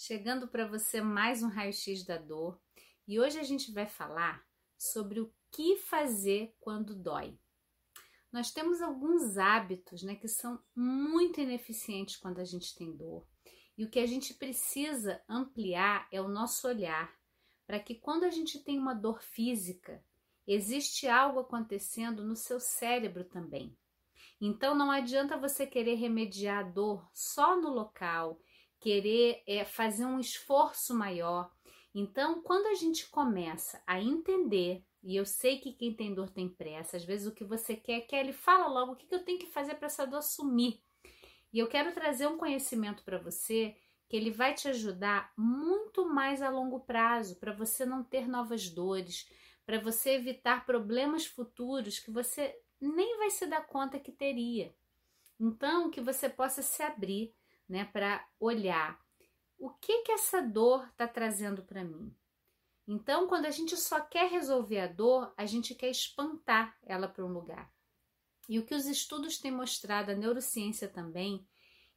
chegando 0.00 0.46
para 0.46 0.64
você 0.64 1.00
mais 1.00 1.42
um 1.42 1.48
raio-x 1.48 2.04
da 2.04 2.16
dor 2.16 2.56
e 3.06 3.18
hoje 3.18 3.36
a 3.36 3.42
gente 3.42 3.72
vai 3.72 3.88
falar 3.88 4.46
sobre 4.78 5.18
o 5.18 5.34
que 5.50 5.76
fazer 5.76 6.54
quando 6.60 6.94
dói. 6.94 7.36
Nós 8.30 8.52
temos 8.52 8.80
alguns 8.80 9.36
hábitos 9.36 10.04
né, 10.04 10.14
que 10.14 10.28
são 10.28 10.62
muito 10.72 11.40
ineficientes 11.40 12.16
quando 12.16 12.38
a 12.38 12.44
gente 12.44 12.76
tem 12.76 12.96
dor 12.96 13.26
e 13.76 13.84
o 13.84 13.90
que 13.90 13.98
a 13.98 14.06
gente 14.06 14.34
precisa 14.34 15.20
ampliar 15.28 16.06
é 16.12 16.20
o 16.20 16.28
nosso 16.28 16.68
olhar 16.68 17.12
para 17.66 17.80
que 17.80 17.96
quando 17.96 18.22
a 18.22 18.30
gente 18.30 18.60
tem 18.60 18.78
uma 18.78 18.94
dor 18.94 19.20
física, 19.20 20.00
existe 20.46 21.08
algo 21.08 21.40
acontecendo 21.40 22.24
no 22.24 22.36
seu 22.36 22.60
cérebro 22.60 23.24
também. 23.24 23.76
Então 24.40 24.76
não 24.76 24.92
adianta 24.92 25.36
você 25.36 25.66
querer 25.66 25.96
remediar 25.96 26.60
a 26.60 26.70
dor 26.70 27.10
só 27.12 27.60
no 27.60 27.68
local 27.68 28.40
querer 28.80 29.42
é, 29.46 29.64
fazer 29.64 30.04
um 30.04 30.20
esforço 30.20 30.94
maior. 30.94 31.50
Então, 31.94 32.42
quando 32.42 32.66
a 32.66 32.74
gente 32.74 33.08
começa 33.08 33.82
a 33.86 34.00
entender, 34.00 34.84
e 35.02 35.16
eu 35.16 35.24
sei 35.24 35.58
que 35.58 35.72
quem 35.72 35.94
tem 35.94 36.14
dor 36.14 36.30
tem 36.30 36.48
pressa, 36.48 36.96
às 36.96 37.04
vezes 37.04 37.26
o 37.26 37.34
que 37.34 37.44
você 37.44 37.74
quer, 37.74 38.02
quer 38.02 38.20
ele 38.20 38.32
fala 38.32 38.68
logo 38.68 38.92
o 38.92 38.96
que 38.96 39.12
eu 39.12 39.24
tenho 39.24 39.38
que 39.38 39.46
fazer 39.46 39.74
para 39.76 39.86
essa 39.86 40.06
dor 40.06 40.22
sumir. 40.22 40.80
E 41.52 41.58
eu 41.58 41.66
quero 41.66 41.92
trazer 41.92 42.26
um 42.26 42.36
conhecimento 42.36 43.02
para 43.04 43.18
você 43.18 43.76
que 44.08 44.16
ele 44.16 44.30
vai 44.30 44.54
te 44.54 44.68
ajudar 44.68 45.32
muito 45.36 46.08
mais 46.08 46.40
a 46.40 46.48
longo 46.48 46.80
prazo, 46.80 47.36
para 47.36 47.52
você 47.52 47.84
não 47.84 48.02
ter 48.02 48.26
novas 48.26 48.68
dores, 48.70 49.28
para 49.66 49.78
você 49.78 50.10
evitar 50.10 50.64
problemas 50.64 51.26
futuros 51.26 51.98
que 51.98 52.10
você 52.10 52.58
nem 52.80 53.18
vai 53.18 53.30
se 53.30 53.46
dar 53.46 53.66
conta 53.66 53.98
que 53.98 54.10
teria. 54.10 54.74
Então, 55.38 55.90
que 55.90 56.00
você 56.00 56.28
possa 56.28 56.62
se 56.62 56.82
abrir 56.82 57.34
né, 57.68 57.84
para 57.84 58.26
olhar 58.40 58.98
o 59.58 59.70
que 59.70 60.02
que 60.02 60.12
essa 60.12 60.40
dor 60.40 60.86
está 60.88 61.06
trazendo 61.06 61.62
para 61.62 61.84
mim. 61.84 62.14
Então, 62.86 63.26
quando 63.26 63.46
a 63.46 63.50
gente 63.50 63.76
só 63.76 64.00
quer 64.00 64.30
resolver 64.30 64.80
a 64.80 64.86
dor, 64.86 65.32
a 65.36 65.44
gente 65.44 65.74
quer 65.74 65.90
espantar 65.90 66.76
ela 66.82 67.06
para 67.06 67.24
um 67.24 67.32
lugar. 67.32 67.70
E 68.48 68.58
o 68.58 68.64
que 68.64 68.74
os 68.74 68.86
estudos 68.86 69.38
têm 69.38 69.50
mostrado, 69.50 70.10
a 70.10 70.14
neurociência 70.14 70.88
também, 70.88 71.46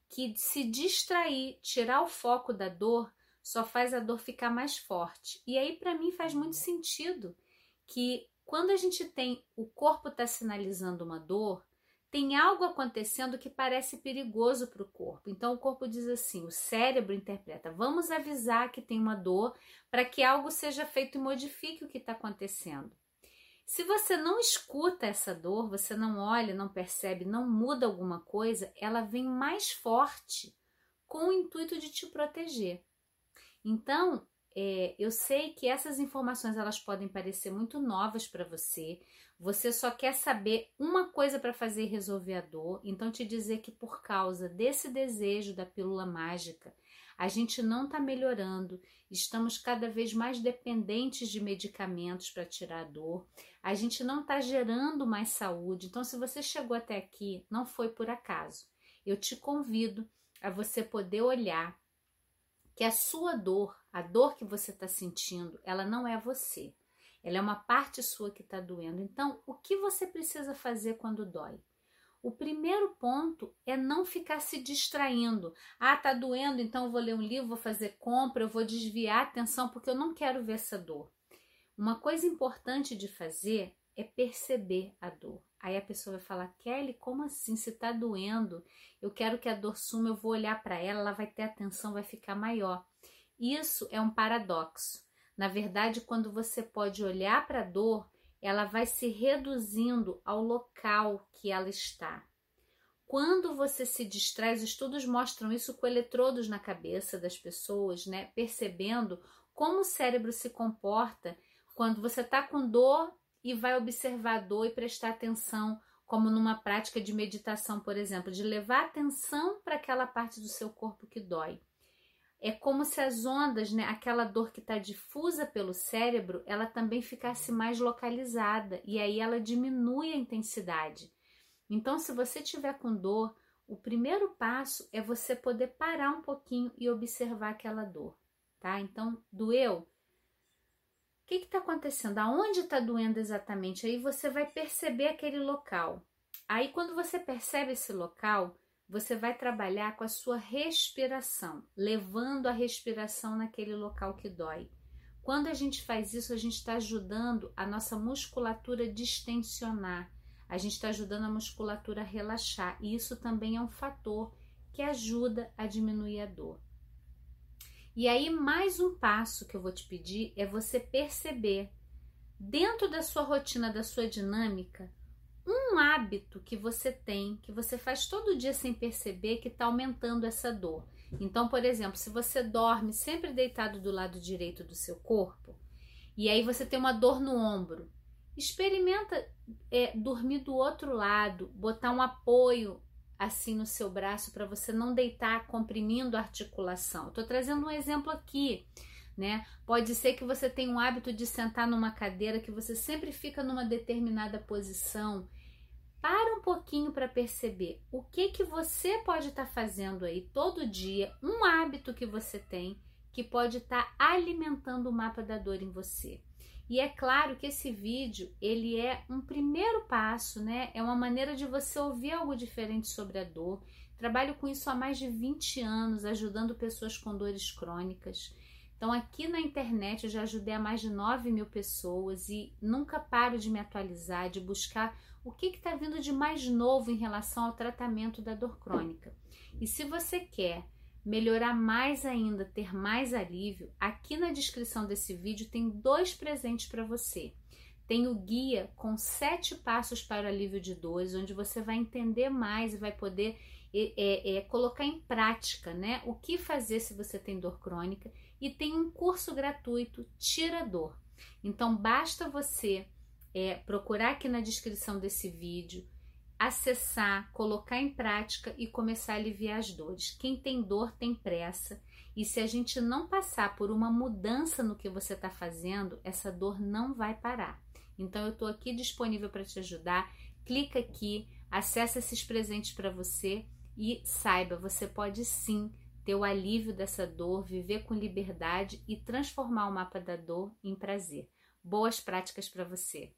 que 0.09 0.36
se 0.36 0.66
distrair, 0.66 1.58
tirar 1.62 2.02
o 2.02 2.08
foco 2.08 2.52
da 2.52 2.68
dor, 2.68 3.09
só 3.42 3.64
faz 3.64 3.94
a 3.94 4.00
dor 4.00 4.20
ficar 4.20 4.50
mais 4.50 4.78
forte. 4.78 5.42
E 5.48 5.58
aí, 5.58 5.78
para 5.78 5.98
mim, 5.98 6.12
faz 6.12 6.34
muito 6.34 6.58
sentido 6.58 7.36
que 7.88 8.28
quando 8.44 8.72
a 8.72 8.76
gente 8.76 9.06
tem 9.06 9.42
o 9.56 9.66
corpo 9.66 10.09
está 10.09 10.28
sinalizando 10.28 11.06
uma 11.06 11.18
dor, 11.18 11.66
tem 12.12 12.36
algo 12.36 12.66
acontecendo 12.66 13.38
que 13.38 13.50
parece 13.50 13.98
perigoso 13.98 14.67
para 14.67 14.84
o 14.84 14.88
corpo. 14.88 15.30
Então 15.30 15.54
o 15.54 15.58
corpo 15.58 15.88
diz 15.88 16.06
assim, 16.08 16.45
o 16.45 16.52
cérebro 16.52 17.14
interpreta: 17.14 17.72
vamos 17.72 18.12
avisar 18.12 18.72
que 18.72 18.81
tem 18.81 19.00
uma 19.00 19.16
dor 19.16 19.58
para 19.90 20.03
que 20.03 20.22
algo 20.22 20.52
seja 20.52 20.86
feito 20.86 21.18
e 21.18 21.22
modifique 21.22 21.86
o 21.86 21.88
que 21.88 21.98
está 21.98 22.12
acontecendo. 22.12 22.92
Se 23.66 23.84
você 23.84 24.18
não 24.18 24.38
escuta 24.38 25.06
essa 25.06 25.34
dor, 25.34 25.70
você 25.70 25.95
não 25.95 26.20
olha, 26.20 26.53
não 26.53 26.68
percebe, 26.68 27.23
não 27.23 27.50
muda 27.50 27.86
alguma 27.86 28.20
coisa, 28.20 28.70
ela 28.75 29.02
vem 29.02 29.23
mais 29.23 29.72
forte 29.72 30.53
com 31.08 31.30
o 31.30 31.34
intuito 31.34 31.80
de 31.80 31.90
te 31.90 32.06
proteger. 32.08 32.84
Então, 33.64 34.28
é, 34.56 34.96
eu 35.00 35.12
sei 35.12 35.54
que 35.54 35.68
essas 35.68 36.00
informações 36.00 36.58
elas 36.58 36.80
podem 36.80 37.08
parecer 37.08 37.52
muito 37.52 37.80
novas 37.80 38.28
para 38.28 38.44
você. 38.44 39.00
Você 39.40 39.72
só 39.72 39.90
quer 39.90 40.14
saber 40.14 40.70
uma 40.78 41.10
coisa 41.10 41.40
para 41.40 41.54
fazer 41.54 41.86
resolver 41.86 42.36
a 42.36 42.42
dor. 42.42 42.82
Então 42.84 43.12
te 43.12 43.26
dizer 43.26 43.60
que 43.60 43.72
por 43.72 44.02
causa 44.02 44.50
desse 44.50 44.90
desejo 44.90 45.56
da 45.56 45.66
pílula 45.66 46.06
mágica, 46.06 46.74
a 47.18 47.28
gente 47.28 47.62
não 47.62 47.86
está 47.86 48.00
melhorando. 48.00 48.82
Estamos 49.10 49.58
cada 49.58 49.90
vez 49.90 50.14
mais 50.14 50.40
dependentes 50.40 51.30
de 51.30 51.42
medicamentos 51.42 52.30
para 52.30 52.46
tirar 52.46 52.82
a 52.82 52.86
dor. 52.86 53.28
A 53.62 53.74
gente 53.74 54.04
não 54.04 54.22
está 54.22 54.40
gerando 54.40 55.06
mais 55.06 55.30
saúde. 55.30 55.88
Então, 55.88 56.04
se 56.04 56.18
você 56.18 56.42
chegou 56.42 56.75
até 56.75 56.98
aqui, 56.98 57.46
não 57.50 57.66
foi 57.66 57.90
por 57.90 58.09
acaso. 58.09 58.66
Eu 59.06 59.18
te 59.18 59.36
convido 59.36 60.09
a 60.42 60.50
você 60.50 60.81
poder 60.81 61.22
olhar 61.22 61.78
que 62.81 62.86
a 62.86 62.90
sua 62.90 63.36
dor, 63.36 63.80
a 63.94 64.02
dor 64.02 64.36
que 64.36 64.44
você 64.44 64.72
está 64.72 64.88
sentindo, 64.88 65.59
ela 65.64 65.86
não 65.86 66.08
é 66.08 66.19
você. 66.19 66.74
Ela 67.22 67.38
é 67.38 67.40
uma 67.40 67.53
parte 67.53 68.02
sua 68.02 68.31
que 68.31 68.42
está 68.42 68.59
doendo. 68.59 69.03
Então, 69.03 69.40
o 69.46 69.53
que 69.53 69.78
você 69.78 70.08
precisa 70.08 70.56
fazer 70.56 70.96
quando 70.96 71.24
dói? 71.24 71.62
O 72.24 72.31
primeiro 72.31 72.96
ponto 72.96 73.53
é 73.68 73.78
não 73.78 74.03
ficar 74.03 74.40
se 74.40 74.64
distraindo. 74.64 75.53
Ah, 75.80 75.96
tá 75.96 76.12
doendo, 76.16 76.59
então 76.59 76.86
eu 76.86 76.92
vou 76.92 77.00
ler 77.00 77.14
um 77.14 77.22
livro, 77.22 77.50
vou 77.50 77.56
fazer 77.56 77.97
compra, 78.00 78.46
eu 78.46 78.50
vou 78.50 78.66
desviar 78.66 79.19
a 79.19 79.30
atenção 79.30 79.69
porque 79.69 79.92
eu 79.92 79.96
não 79.96 80.16
quero 80.16 80.44
ver 80.44 80.53
essa 80.53 80.80
dor. 80.80 81.12
Uma 81.78 82.00
coisa 82.00 82.25
importante 82.25 82.96
de 82.96 83.08
fazer 83.08 83.78
é 83.96 84.03
perceber 84.03 84.96
a 85.00 85.12
dor. 85.12 85.44
Aí 85.62 85.78
a 85.78 85.82
pessoa 85.82 86.18
vai 86.18 86.26
falar: 86.26 86.54
Kelly, 86.60 86.94
como 86.94 87.24
assim? 87.24 87.56
Se 87.56 87.72
tá 87.72 87.92
doendo, 87.92 88.64
eu 89.02 89.12
quero 89.12 89.38
que 89.38 89.48
a 89.48 89.56
dor 89.56 89.78
suma, 89.78 90.10
eu 90.10 90.16
vou 90.16 90.32
olhar 90.32 90.62
para 90.64 90.76
ela, 90.76 91.02
ela 91.02 91.14
vai 91.14 91.28
ter 91.28 91.44
atenção, 91.44 91.94
vai 91.94 92.04
ficar 92.04 92.36
maior. 92.36 92.86
Isso 93.40 93.88
é 93.92 94.00
um 94.00 94.10
paradoxo. 94.10 95.06
Na 95.38 95.48
verdade, 95.48 96.02
quando 96.02 96.32
você 96.32 96.62
pode 96.62 97.04
olhar 97.04 97.48
para 97.48 97.62
a 97.62 97.66
dor, 97.66 98.10
ela 98.42 98.66
vai 98.66 98.86
se 98.86 99.08
reduzindo 99.08 100.22
ao 100.26 100.44
local 100.44 101.28
que 101.34 101.52
ela 101.52 101.70
está. 101.70 102.24
Quando 103.06 103.56
você 103.56 103.86
se 103.86 104.06
distrai, 104.06 104.54
os 104.54 104.62
estudos 104.62 105.06
mostram 105.06 105.52
isso 105.52 105.76
com 105.76 105.86
eletrodos 105.86 106.48
na 106.48 106.58
cabeça 106.58 107.20
das 107.20 107.38
pessoas, 107.38 108.06
né? 108.06 108.32
Percebendo 108.34 109.22
como 109.54 109.82
o 109.82 109.84
cérebro 109.84 110.32
se 110.32 110.50
comporta 110.50 111.38
quando 111.76 112.02
você 112.02 112.22
está 112.22 112.42
com 112.42 112.70
dor 112.70 113.14
e 113.44 113.53
vai 113.53 113.78
observar 113.78 114.35
a 114.35 114.41
dor 114.41 114.66
e 114.66 114.72
prestar 114.72 115.09
atenção, 115.09 115.79
como 116.06 116.29
numa 116.29 116.56
prática 116.56 117.00
de 117.00 117.13
meditação, 117.13 117.79
por 117.79 117.97
exemplo, 117.97 118.31
de 118.31 118.44
levar 118.44 118.85
atenção 118.85 119.59
para 119.63 119.75
aquela 119.75 120.06
parte 120.06 120.41
do 120.41 120.47
seu 120.47 120.69
corpo 120.69 121.07
que 121.07 121.19
dói. 121.19 121.62
É 122.40 122.51
como 122.51 122.84
se 122.84 123.00
as 123.00 123.24
ondas, 123.25 123.72
né, 123.72 123.85
aquela 123.85 124.24
dor 124.24 124.51
que 124.51 124.59
está 124.59 124.80
difusa 124.80 125.46
pelo 125.46 125.74
cérebro, 125.74 126.41
ela 126.47 126.66
também 126.66 127.01
ficasse 127.01 127.51
mais 127.51 127.80
localizada 127.80 128.81
e 128.84 129.00
aí 129.00 129.19
ela 129.19 129.40
diminui 129.40 130.12
a 130.12 130.18
intensidade. 130.18 131.12
Então, 131.69 132.00
se 132.00 132.12
você 132.12 132.41
tiver 132.41 132.74
com 132.80 132.96
dor, 132.96 133.35
o 133.68 133.78
primeiro 133.78 134.31
passo 134.31 134.90
é 134.91 135.01
você 135.01 135.35
poder 135.35 135.68
parar 135.78 136.09
um 136.09 136.22
pouquinho 136.22 136.72
e 136.78 136.90
observar 136.90 137.51
aquela 137.51 137.85
dor, 137.85 138.18
tá? 138.59 138.81
Então, 138.81 139.24
doeu? 139.31 139.88
Que 141.40 141.46
está 141.46 141.59
acontecendo? 141.59 142.18
Aonde 142.18 142.62
está 142.62 142.80
doendo 142.80 143.19
exatamente? 143.19 143.86
Aí 143.86 143.97
você 143.97 144.30
vai 144.30 144.46
perceber 144.46 145.08
aquele 145.08 145.40
local. 145.40 146.06
Aí, 146.47 146.69
quando 146.69 146.94
você 146.94 147.18
percebe 147.18 147.72
esse 147.72 147.94
local, 147.94 148.58
você 148.90 149.16
vai 149.16 149.38
trabalhar 149.38 149.96
com 149.96 150.03
a 150.03 150.09
sua 150.09 150.36
respiração, 150.36 151.64
levando 151.78 152.47
a 152.47 152.52
respiração 152.52 153.38
naquele 153.38 153.74
local 153.74 154.16
que 154.16 154.30
dói. 154.30 154.69
Quando 155.24 155.47
a 155.47 155.53
gente 155.53 155.81
faz 155.84 156.14
isso, 156.14 156.34
a 156.34 156.38
gente 156.38 156.56
está 156.56 156.74
ajudando 156.74 157.53
a 157.56 157.66
nossa 157.66 157.98
musculatura 157.98 158.92
distensionar, 158.92 160.12
a 160.50 160.58
gente 160.58 160.74
está 160.74 160.90
ajudando 160.90 161.24
a 161.24 161.30
musculatura 161.30 162.03
relaxar, 162.03 162.78
e 162.81 162.94
isso 162.94 163.16
também 163.16 163.56
é 163.56 163.62
um 163.62 163.69
fator 163.69 164.34
que 164.74 164.81
ajuda 164.81 165.50
a 165.58 165.66
diminuir 165.66 166.19
a 166.22 166.25
dor. 166.25 166.59
E 167.94 168.07
aí, 168.07 168.29
mais 168.29 168.79
um 168.79 168.96
passo 168.96 169.46
que 169.46 169.56
eu 169.56 169.62
vou 169.62 169.72
te 169.72 169.85
pedir 169.85 170.31
é 170.38 170.46
você 170.46 170.79
perceber, 170.79 171.69
dentro 172.40 172.90
da 172.90 173.02
sua 173.02 173.24
rotina, 173.24 173.72
da 173.72 173.84
sua 173.84 174.07
dinâmica, 174.07 174.90
um 175.46 175.78
hábito 175.78 176.40
que 176.40 176.56
você 176.56 176.90
tem, 176.90 177.35
que 177.44 177.51
você 177.51 177.78
faz 177.78 178.07
todo 178.07 178.38
dia 178.38 178.53
sem 178.53 178.74
perceber, 178.74 179.38
que 179.38 179.50
está 179.50 179.66
aumentando 179.66 180.25
essa 180.25 180.53
dor. 180.53 180.85
Então, 181.19 181.50
por 181.50 181.66
exemplo, 181.66 181.97
se 181.97 182.09
você 182.09 182.41
dorme 182.41 182.94
sempre 182.94 183.33
deitado 183.33 183.77
do 183.77 183.92
lado 183.92 184.21
direito 184.21 184.63
do 184.63 184.74
seu 184.74 184.95
corpo, 184.95 185.54
e 186.16 186.30
aí 186.30 186.44
você 186.44 186.66
tem 186.66 186.80
uma 186.80 186.94
dor 186.94 187.19
no 187.19 187.36
ombro, 187.36 187.92
experimenta 188.38 189.27
é, 189.69 189.92
dormir 189.98 190.39
do 190.39 190.56
outro 190.56 190.95
lado, 190.95 191.48
botar 191.56 191.92
um 191.92 192.01
apoio 192.01 192.81
assim 193.21 193.53
no 193.53 193.68
seu 193.68 193.88
braço 193.88 194.31
para 194.31 194.47
você 194.47 194.73
não 194.73 194.95
deitar 194.95 195.45
comprimindo 195.45 196.18
a 196.18 196.21
articulação. 196.21 197.09
Estou 197.09 197.23
trazendo 197.23 197.68
um 197.68 197.69
exemplo 197.69 198.12
aqui, 198.12 198.65
né? 199.15 199.45
Pode 199.63 199.94
ser 199.94 200.13
que 200.13 200.25
você 200.25 200.50
tenha 200.50 200.73
um 200.73 200.79
hábito 200.79 201.13
de 201.13 201.27
sentar 201.27 201.68
numa 201.68 201.91
cadeira 201.91 202.39
que 202.39 202.50
você 202.50 202.75
sempre 202.75 203.12
fica 203.12 203.44
numa 203.44 203.63
determinada 203.63 204.39
posição. 204.39 205.29
Para 206.01 206.35
um 206.35 206.41
pouquinho 206.41 206.91
para 206.91 207.07
perceber 207.07 207.79
o 207.91 208.01
que 208.01 208.29
que 208.29 208.44
você 208.44 208.97
pode 209.06 209.27
estar 209.27 209.45
tá 209.45 209.51
fazendo 209.51 210.03
aí 210.03 210.27
todo 210.33 210.68
dia, 210.68 211.13
um 211.21 211.45
hábito 211.45 211.94
que 211.94 212.07
você 212.07 212.39
tem 212.39 212.81
que 213.13 213.24
pode 213.24 213.58
estar 213.58 213.84
tá 213.84 213.96
alimentando 213.98 214.90
o 214.90 214.94
mapa 214.94 215.22
da 215.22 215.38
dor 215.38 215.62
em 215.62 215.69
você. 215.69 216.22
E 216.69 216.80
é 216.80 216.88
claro 216.88 217.36
que 217.36 217.48
esse 217.48 217.69
vídeo, 217.69 218.34
ele 218.42 218.80
é 218.80 219.04
um 219.10 219.19
primeiro 219.19 219.81
passo, 219.88 220.42
né? 220.42 220.72
É 220.74 220.81
uma 220.81 220.96
maneira 220.96 221.36
de 221.36 221.46
você 221.46 221.78
ouvir 221.78 222.13
algo 222.13 222.36
diferente 222.36 222.88
sobre 222.88 223.19
a 223.19 223.24
dor. 223.25 223.62
Trabalho 223.98 224.36
com 224.36 224.48
isso 224.48 224.69
há 224.69 224.74
mais 224.74 224.98
de 224.98 225.10
20 225.10 225.62
anos, 225.62 226.06
ajudando 226.06 226.56
pessoas 226.56 226.98
com 226.98 227.16
dores 227.18 227.52
crônicas. 227.52 228.34
Então, 228.78 228.92
aqui 228.92 229.28
na 229.28 229.40
internet 229.40 230.06
eu 230.06 230.10
já 230.10 230.22
ajudei 230.22 230.54
a 230.54 230.60
mais 230.60 230.81
de 230.81 230.90
9 230.90 231.30
mil 231.31 231.46
pessoas 231.46 232.30
e 232.30 232.54
nunca 232.62 233.00
paro 233.00 233.38
de 233.38 233.50
me 233.50 233.60
atualizar, 233.60 234.30
de 234.30 234.40
buscar 234.40 234.98
o 235.24 235.31
que 235.31 235.48
está 235.48 235.75
vindo 235.75 236.00
de 236.00 236.12
mais 236.12 236.48
novo 236.48 236.90
em 236.90 236.96
relação 236.96 237.46
ao 237.46 237.54
tratamento 237.54 238.22
da 238.22 238.34
dor 238.34 238.57
crônica. 238.57 239.14
E 239.60 239.68
se 239.68 239.84
você 239.84 240.22
quer 240.22 240.66
melhorar 241.03 241.56
mais 241.56 242.06
ainda, 242.06 242.45
ter 242.45 242.74
mais 242.75 243.13
alívio, 243.13 243.71
aqui 243.80 244.18
na 244.18 244.31
descrição 244.31 244.86
desse 244.86 245.15
vídeo 245.15 245.50
tem 245.50 245.69
dois 245.69 246.13
presentes 246.13 246.68
para 246.68 246.83
você. 246.83 247.33
Tem 247.88 248.07
o 248.07 248.15
guia 248.15 248.71
com 248.75 248.95
sete 248.95 249.56
passos 249.56 250.01
para 250.01 250.25
o 250.25 250.30
alívio 250.30 250.62
de 250.62 250.75
dores, 250.75 251.15
onde 251.15 251.33
você 251.33 251.62
vai 251.62 251.75
entender 251.75 252.30
mais 252.30 252.74
e 252.74 252.77
vai 252.77 252.92
poder 252.92 253.38
é, 253.74 254.38
é, 254.38 254.42
colocar 254.42 254.86
em 254.86 255.00
prática 255.01 255.74
né, 255.74 256.01
o 256.06 256.13
que 256.13 256.38
fazer 256.38 256.80
se 256.80 256.94
você 256.94 257.18
tem 257.18 257.39
dor 257.39 257.59
crônica. 257.59 258.12
E 258.39 258.50
tem 258.50 258.74
um 258.74 258.89
curso 258.89 259.36
gratuito 259.36 260.06
Tira 260.18 260.65
Dor. 260.65 260.97
Então 261.44 261.75
basta 261.75 262.30
você 262.30 262.88
é, 263.33 263.56
procurar 263.56 264.12
aqui 264.12 264.27
na 264.27 264.42
descrição 264.42 265.00
desse 265.00 265.30
vídeo, 265.30 265.86
acessar, 266.48 267.32
colocar 267.34 267.78
em 267.78 267.94
prática 267.94 268.56
e 268.58 268.66
começar 268.66 269.14
a 269.14 269.16
aliviar 269.18 269.60
as 269.60 269.72
dores. 269.72 270.18
Quem 270.20 270.36
tem 270.36 270.64
dor 270.64 270.92
tem 270.94 271.14
pressa. 271.14 271.80
E 272.18 272.26
se 272.26 272.40
a 272.40 272.48
gente 272.48 272.82
não 272.82 273.08
passar 273.08 273.56
por 273.56 273.70
uma 273.70 273.92
mudança 273.92 274.64
no 274.64 274.76
que 274.76 274.90
você 274.90 275.14
está 275.14 275.30
fazendo, 275.30 276.00
essa 276.04 276.32
dor 276.32 276.60
não 276.60 276.96
vai 276.96 277.14
parar. 277.14 277.62
Então 277.98 278.26
eu 278.26 278.34
estou 278.34 278.48
aqui 278.48 278.76
disponível 278.76 279.30
para 279.30 279.46
te 279.46 279.60
ajudar. 279.60 280.12
Clica 280.44 280.80
aqui, 280.80 281.28
acessa 281.50 282.00
esses 282.00 282.24
presentes 282.24 282.74
para 282.74 282.90
você 282.90 283.46
e 283.78 284.02
saiba, 284.04 284.58
você 284.58 284.88
pode 284.88 285.24
sim 285.24 285.72
ter 286.04 286.16
o 286.16 286.24
alívio 286.24 286.74
dessa 286.74 287.06
dor, 287.06 287.44
viver 287.44 287.84
com 287.84 287.94
liberdade 287.94 288.84
e 288.88 288.96
transformar 288.96 289.68
o 289.68 289.74
mapa 289.74 290.00
da 290.00 290.16
dor 290.16 290.52
em 290.64 290.74
prazer. 290.74 291.30
Boas 291.64 292.00
práticas 292.00 292.50
para 292.50 292.64
você! 292.64 293.14